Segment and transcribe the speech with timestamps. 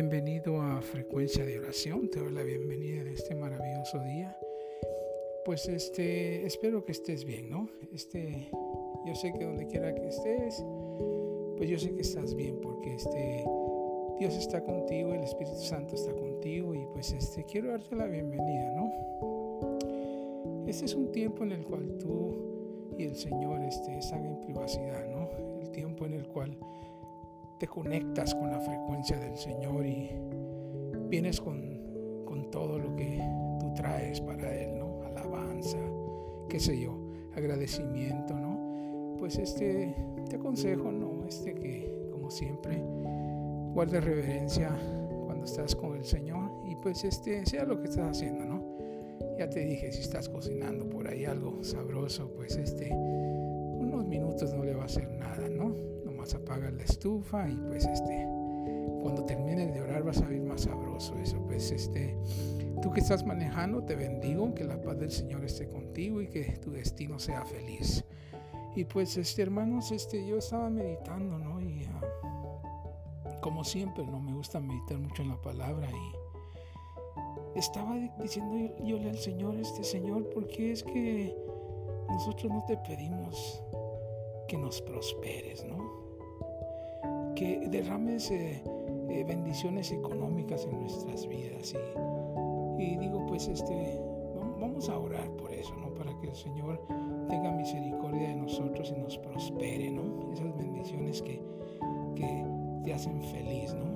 [0.00, 2.08] Bienvenido a Frecuencia de Oración.
[2.08, 4.38] Te doy la bienvenida en este maravilloso día.
[5.44, 7.68] Pues este, espero que estés bien, ¿no?
[7.92, 8.48] Este,
[9.04, 10.64] yo sé que donde quiera que estés,
[11.56, 13.44] pues yo sé que estás bien porque este
[14.20, 18.70] Dios está contigo, el Espíritu Santo está contigo y pues este quiero darte la bienvenida,
[18.76, 18.92] ¿no?
[20.68, 25.08] Este es un tiempo en el cual tú y el Señor este, están en privacidad,
[25.08, 25.28] ¿no?
[25.60, 26.56] El tiempo en el cual
[27.58, 30.10] te conectas con la frecuencia del Señor y
[31.08, 31.76] vienes con,
[32.50, 33.20] todo lo que
[33.60, 35.02] tú traes para Él, ¿no?
[35.04, 35.76] Alabanza,
[36.48, 36.98] qué sé yo,
[37.36, 39.16] agradecimiento, ¿no?
[39.18, 39.94] Pues este,
[40.30, 41.26] te aconsejo, ¿no?
[41.26, 42.82] Este que, como siempre,
[43.74, 44.70] guarde reverencia
[45.26, 48.64] cuando estás con el Señor y pues este, sea lo que estás haciendo, ¿no?
[49.38, 54.64] Ya te dije, si estás cocinando por ahí algo sabroso, pues este, unos minutos no
[54.64, 55.97] le va a hacer nada, ¿no?
[56.34, 58.26] Apaga la estufa y pues este,
[59.02, 61.38] cuando termines de orar vas a ver más sabroso eso.
[61.46, 62.16] Pues este,
[62.82, 66.44] tú que estás manejando, te bendigo, que la paz del Señor esté contigo y que
[66.58, 68.04] tu destino sea feliz.
[68.74, 71.60] Y pues este, hermanos, este, yo estaba meditando, ¿no?
[71.60, 78.74] Y ah, como siempre, no me gusta meditar mucho en la palabra y estaba diciendo
[78.84, 81.34] yo, yo al Señor, este Señor, porque es que
[82.08, 83.62] nosotros no te pedimos
[84.48, 85.87] que nos prosperes, ¿no?
[87.38, 88.60] Que derrames eh,
[89.08, 91.72] eh, bendiciones económicas en nuestras vidas.
[92.76, 94.00] Y, digo, pues este,
[94.60, 95.94] vamos a orar por eso, ¿no?
[95.94, 96.84] Para que el Señor
[97.28, 100.32] tenga misericordia de nosotros y nos prospere, ¿no?
[100.32, 101.40] Esas bendiciones que,
[102.16, 102.44] que
[102.84, 103.86] te hacen feliz, ¿no?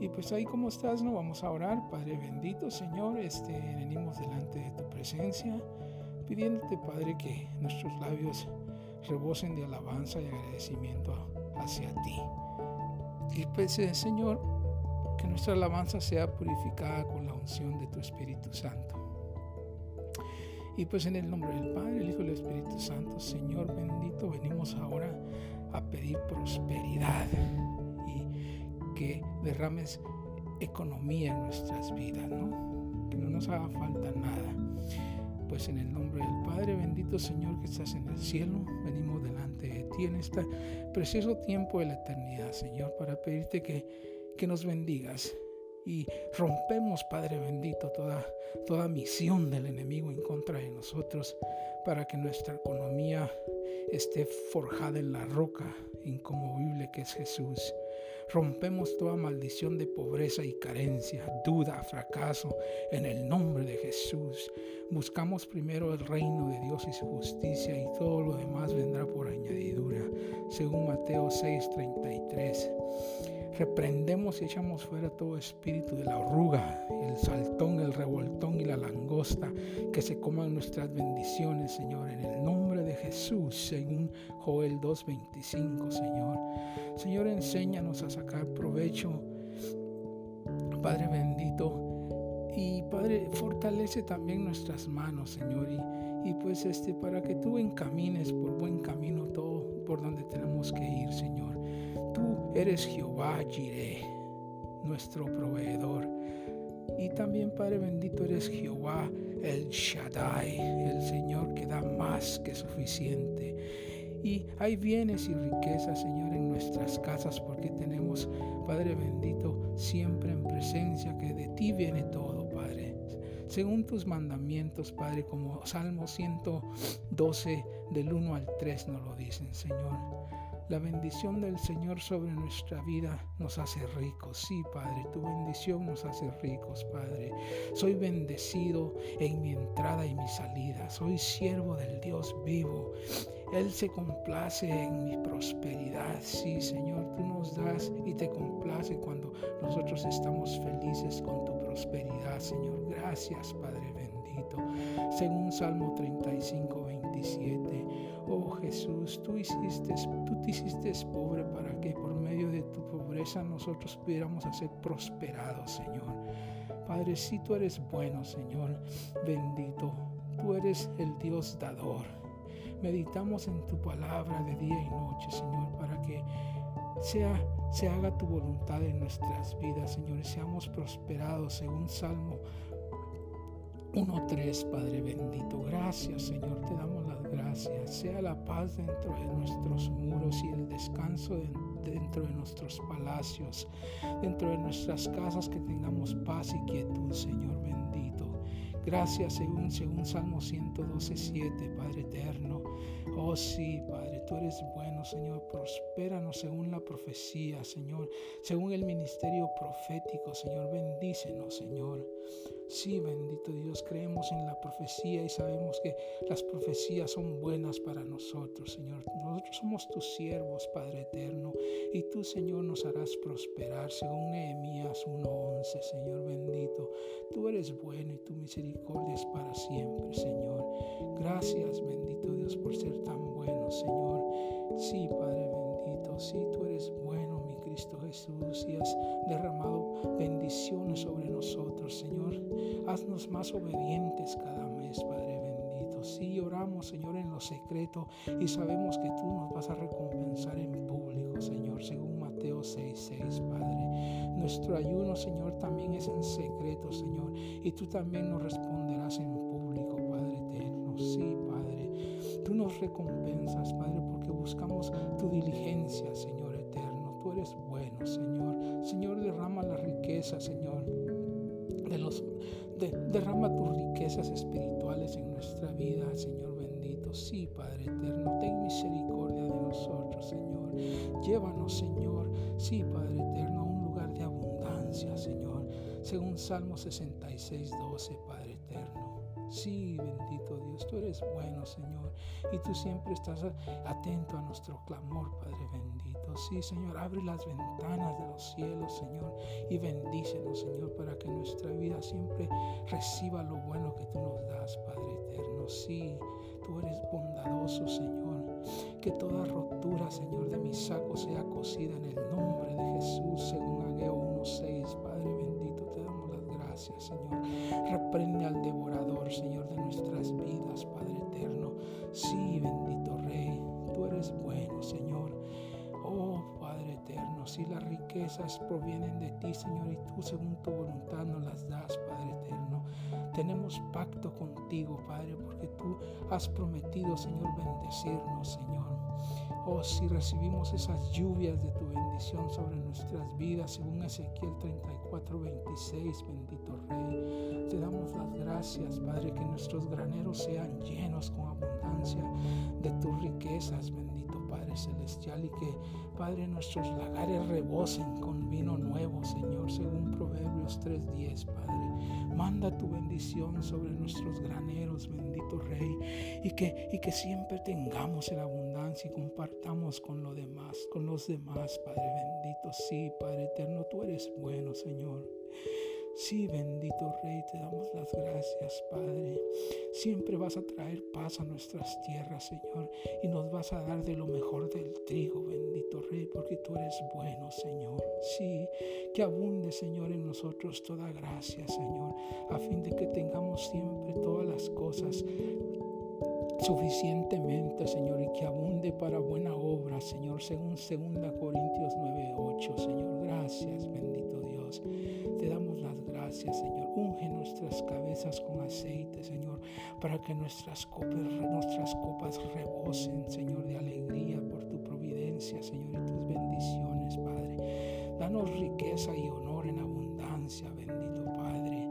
[0.00, 1.12] Y pues ahí como estás, ¿no?
[1.12, 5.54] Vamos a orar, Padre bendito, Señor, este, venimos delante de tu presencia,
[6.26, 8.48] pidiéndote, Padre, que nuestros labios
[9.06, 11.12] rebosen de alabanza y agradecimiento
[11.62, 12.20] hacia ti.
[13.34, 14.40] Y pues, eh, Señor,
[15.18, 19.02] que nuestra alabanza sea purificada con la unción de tu Espíritu Santo.
[20.76, 24.30] Y pues en el nombre del Padre, el Hijo y el Espíritu Santo, Señor bendito,
[24.30, 25.14] venimos ahora
[25.72, 27.26] a pedir prosperidad
[28.06, 30.00] y que derrames
[30.60, 33.08] economía en nuestras vidas, ¿no?
[33.10, 34.54] Que no nos haga falta nada.
[35.48, 39.68] Pues en el nombre del Padre, bendito Señor que estás en el cielo, venimos delante
[39.68, 40.44] de ti en este
[40.92, 43.86] precioso tiempo de la eternidad, Señor, para pedirte que,
[44.36, 45.34] que nos bendigas.
[45.84, 46.06] Y
[46.38, 48.24] rompemos, Padre bendito, toda,
[48.66, 51.36] toda misión del enemigo en contra de nosotros
[51.84, 53.30] para que nuestra economía
[53.90, 57.74] esté forjada en la roca incomovible que es Jesús.
[58.32, 62.56] Rompemos toda maldición de pobreza y carencia, duda, fracaso,
[62.90, 64.50] en el nombre de Jesús.
[64.90, 69.28] Buscamos primero el reino de Dios y su justicia y todo lo demás vendrá por
[69.28, 70.02] añadidura,
[70.50, 73.41] según Mateo 6:33.
[73.58, 78.76] Reprendemos y echamos fuera todo espíritu de la arruga, el saltón, el revoltón y la
[78.76, 79.52] langosta,
[79.92, 86.38] que se coman nuestras bendiciones, Señor, en el nombre de Jesús, según Joel 2.25, Señor.
[86.96, 89.12] Señor, enséñanos a sacar provecho,
[90.82, 97.34] Padre bendito, y Padre, fortalece también nuestras manos, Señor, y, y pues este, para que
[97.36, 101.58] tú encamines por buen camino todo por donde tenemos que ir, Señor.
[102.14, 104.02] Tú eres Jehová Jireh,
[104.84, 106.08] nuestro proveedor.
[106.98, 109.08] Y también, Padre bendito, eres Jehová
[109.42, 113.56] el Shaddai, el Señor que da más que suficiente.
[114.22, 118.28] Y hay bienes y riquezas, Señor, en nuestras casas porque tenemos,
[118.66, 122.94] Padre bendito, siempre en presencia que de ti viene todo, Padre.
[123.48, 129.98] Según tus mandamientos, Padre, como Salmo 112 del 1 al 3 nos lo dicen, Señor.
[130.72, 134.38] La bendición del Señor sobre nuestra vida nos hace ricos.
[134.38, 137.30] Sí, Padre, tu bendición nos hace ricos, Padre.
[137.74, 140.88] Soy bendecido en mi entrada y mi salida.
[140.88, 142.94] Soy siervo del Dios vivo.
[143.52, 146.16] Él se complace en mi prosperidad.
[146.22, 149.30] Sí, Señor, tú nos das y te complace cuando
[149.60, 152.86] nosotros estamos felices con tu prosperidad, Señor.
[152.88, 154.56] Gracias, Padre bendito.
[155.18, 157.86] Según Salmo 35, 27.
[158.26, 159.94] Oh Jesús, tú hiciste,
[160.26, 165.72] tú te hiciste pobre para que por medio de tu pobreza nosotros pudiéramos ser prosperados,
[165.72, 166.14] Señor.
[166.86, 168.82] Padre, si tú eres bueno, Señor,
[169.26, 169.92] bendito.
[170.40, 172.04] Tú eres el Dios dador.
[172.82, 176.22] Meditamos en tu palabra de día y noche, Señor, para que
[177.00, 177.38] sea,
[177.70, 182.38] se haga tu voluntad en nuestras vidas, Señor, y seamos prosperados según Salmo
[183.94, 185.62] 1.3, Padre bendito.
[185.64, 187.94] Gracias, Señor, te damos las gracias.
[187.94, 191.38] Sea la paz dentro de nuestros muros y el descanso
[191.84, 193.68] dentro de nuestros palacios,
[194.20, 198.26] dentro de nuestras casas, que tengamos paz y quietud, Señor bendito.
[198.86, 202.62] Gracias según, según Salmo 112, 7, Padre eterno.
[203.16, 205.46] Oh sí, Padre, tú eres bueno, Señor.
[205.48, 208.08] Prospéranos según la profecía, Señor.
[208.42, 210.70] Según el ministerio profético, Señor.
[210.72, 212.06] Bendícenos, Señor.
[212.68, 215.94] Sí, bendito Dios, creemos en la profecía y sabemos que
[216.28, 219.04] las profecías son buenas para nosotros, Señor.
[219.24, 221.52] Nosotros somos tus siervos, Padre eterno,
[221.92, 226.90] y tú, Señor, nos harás prosperar, según Nehemías 1:11, Señor bendito.
[227.34, 230.64] Tú eres bueno y tu misericordia es para siempre, Señor.
[231.18, 234.22] Gracias, bendito Dios, por ser tan bueno, Señor.
[234.92, 238.94] Sí, Padre bendito, sí, tú eres bueno, mi Cristo Jesús, y has
[239.26, 242.38] derramado bendiciones sobre nosotros, Señor.
[242.86, 246.04] Haznos más obedientes cada mes, Padre bendito.
[246.04, 248.06] Sí, oramos, Señor, en lo secreto
[248.38, 254.28] y sabemos que tú nos vas a recompensar en público, Señor, según Mateo 6:6, Padre.
[254.36, 259.96] Nuestro ayuno, Señor, también es en secreto, Señor, y tú también nos responderás en público,
[260.10, 260.98] Padre eterno.
[260.98, 261.34] Sí,
[262.80, 267.18] Recompensas, Padre, porque buscamos tu diligencia, Señor eterno.
[267.22, 268.84] Tú eres bueno, Señor.
[268.84, 270.84] Señor, derrama la riqueza, Señor
[271.92, 272.24] de los
[273.12, 277.14] derrama tus riquezas espirituales en nuestra vida, Señor bendito.
[277.14, 280.72] Sí, Padre eterno, ten misericordia de nosotros, Señor.
[281.22, 285.68] Llévanos, Señor, sí, Padre eterno, a un lugar de abundancia, Señor,
[286.00, 289.31] según Salmo 66, 12, Padre eterno.
[289.52, 292.10] Sí, bendito Dios, tú eres bueno, Señor,
[292.52, 293.44] y tú siempre estás
[293.84, 296.34] atento a nuestro clamor, Padre bendito.
[296.48, 299.36] Sí, Señor, abre las ventanas de los cielos, Señor,
[299.68, 302.48] y bendícenos, Señor, para que nuestra vida siempre
[302.86, 305.68] reciba lo bueno que tú nos das, Padre eterno.
[305.68, 306.16] Sí,
[306.64, 308.62] tú eres bondadoso, Señor.
[309.02, 313.50] Que toda rotura, Señor, de mi saco sea cosida en el nombre de Jesús,
[328.68, 332.84] provienen de ti, Señor, y tú según tu voluntad nos las das, Padre eterno.
[333.34, 335.98] Tenemos pacto contigo, Padre, porque tú
[336.30, 338.86] has prometido, Señor, bendecirnos, Señor.
[339.66, 346.26] Oh, si recibimos esas lluvias de tu bendición sobre nuestras vidas, según Ezequiel 34, 26,
[346.26, 352.24] bendito Rey, te damos las gracias, Padre, que nuestros graneros sean llenos con abundancia
[352.82, 355.74] de tus riquezas, bendito Padre Celestial, y que,
[356.18, 362.36] Padre, nuestros lagares rebosen con vino nuevo, Señor, según Proverbios 3.10, Padre.
[362.36, 368.40] Manda tu bendición sobre nuestros graneros, bendito Rey, y que, y que siempre tengamos en
[368.40, 372.72] abundancia y compartamos con lo demás, con los demás, Padre bendito.
[372.72, 375.26] Sí, Padre eterno, tú eres bueno, Señor.
[376.14, 379.40] Sí, bendito Rey, te damos las gracias, Padre.
[379.92, 382.90] Siempre vas a traer paz a nuestras tierras, Señor,
[383.22, 386.94] y nos vas a dar de lo mejor del trigo, bendito Rey, porque tú eres
[387.14, 388.02] bueno, Señor.
[388.36, 388.68] Sí,
[389.14, 392.14] que abunde, Señor, en nosotros toda gracia, Señor,
[392.50, 395.24] a fin de que tengamos siempre todas las cosas
[396.60, 403.24] suficientemente, Señor, y que abunde para buena obra, Señor, según 2 Corintios 9:8, Señor.
[403.24, 404.82] Gracias, bendito Dios.
[405.38, 405.71] Te damos
[406.32, 406.88] gracias, Señor.
[406.96, 409.60] Unge nuestras cabezas con aceite, Señor,
[410.00, 416.06] para que nuestras copas, nuestras copas rebosen, Señor, de alegría por tu providencia, Señor, y
[416.06, 418.16] tus bendiciones, Padre.
[418.18, 421.86] Danos riqueza y honor en abundancia, bendito Padre.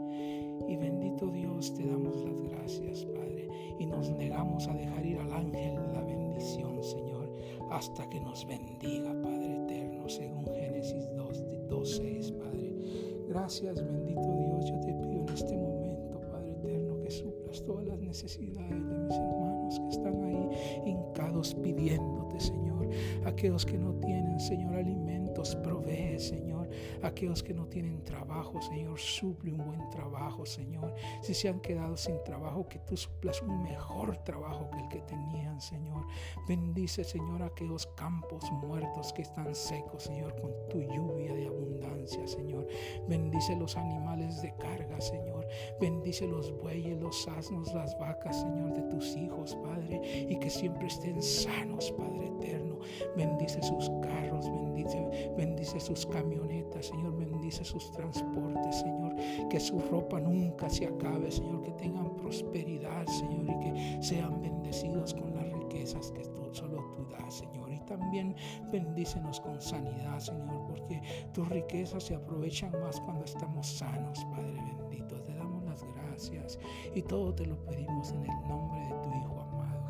[0.68, 3.48] Y bendito Dios, te damos las gracias, Padre.
[3.78, 7.30] Y nos negamos a dejar ir al ángel la bendición, Señor,
[7.70, 13.11] hasta que nos bendiga, Padre eterno, según Génesis 2, 2.6, Padre.
[13.32, 14.66] Gracias, bendito Dios.
[14.66, 19.16] Yo te pido en este momento, Padre eterno, que suplas todas las necesidades de mis
[19.16, 20.48] hermanos que están ahí
[20.84, 22.71] hincados pidiéndote, Señor.
[23.24, 26.68] Aquellos que no tienen, Señor, alimentos, provee, Señor.
[27.02, 30.94] Aquellos que no tienen trabajo, Señor, suple un buen trabajo, Señor.
[31.22, 35.00] Si se han quedado sin trabajo, que tú suplas un mejor trabajo que el que
[35.02, 36.06] tenían, Señor.
[36.48, 42.66] Bendice, Señor, aquellos campos muertos que están secos, Señor, con tu lluvia de abundancia, Señor.
[43.08, 45.46] Bendice los animales de carga, Señor.
[45.80, 50.86] Bendice los bueyes, los asnos, las vacas, Señor, de tus hijos, Padre, y que siempre
[50.86, 52.78] estén sanos, Padre eterno.
[53.16, 59.14] Bendice sus carros, bendice, bendice sus camionetas, Señor, bendice sus transportes, Señor,
[59.48, 65.14] que su ropa nunca se acabe, Señor, que tengan prosperidad, Señor, y que sean bendecidos
[65.14, 67.72] con las riquezas que tú, solo tú das, Señor.
[67.72, 68.34] Y también
[68.70, 71.00] bendícenos con sanidad, Señor, porque
[71.32, 75.20] tus riquezas se aprovechan más cuando estamos sanos, Padre bendito.
[75.22, 76.58] Te damos las gracias
[76.94, 79.82] y todo te lo pedimos en el nombre de tu Hijo amado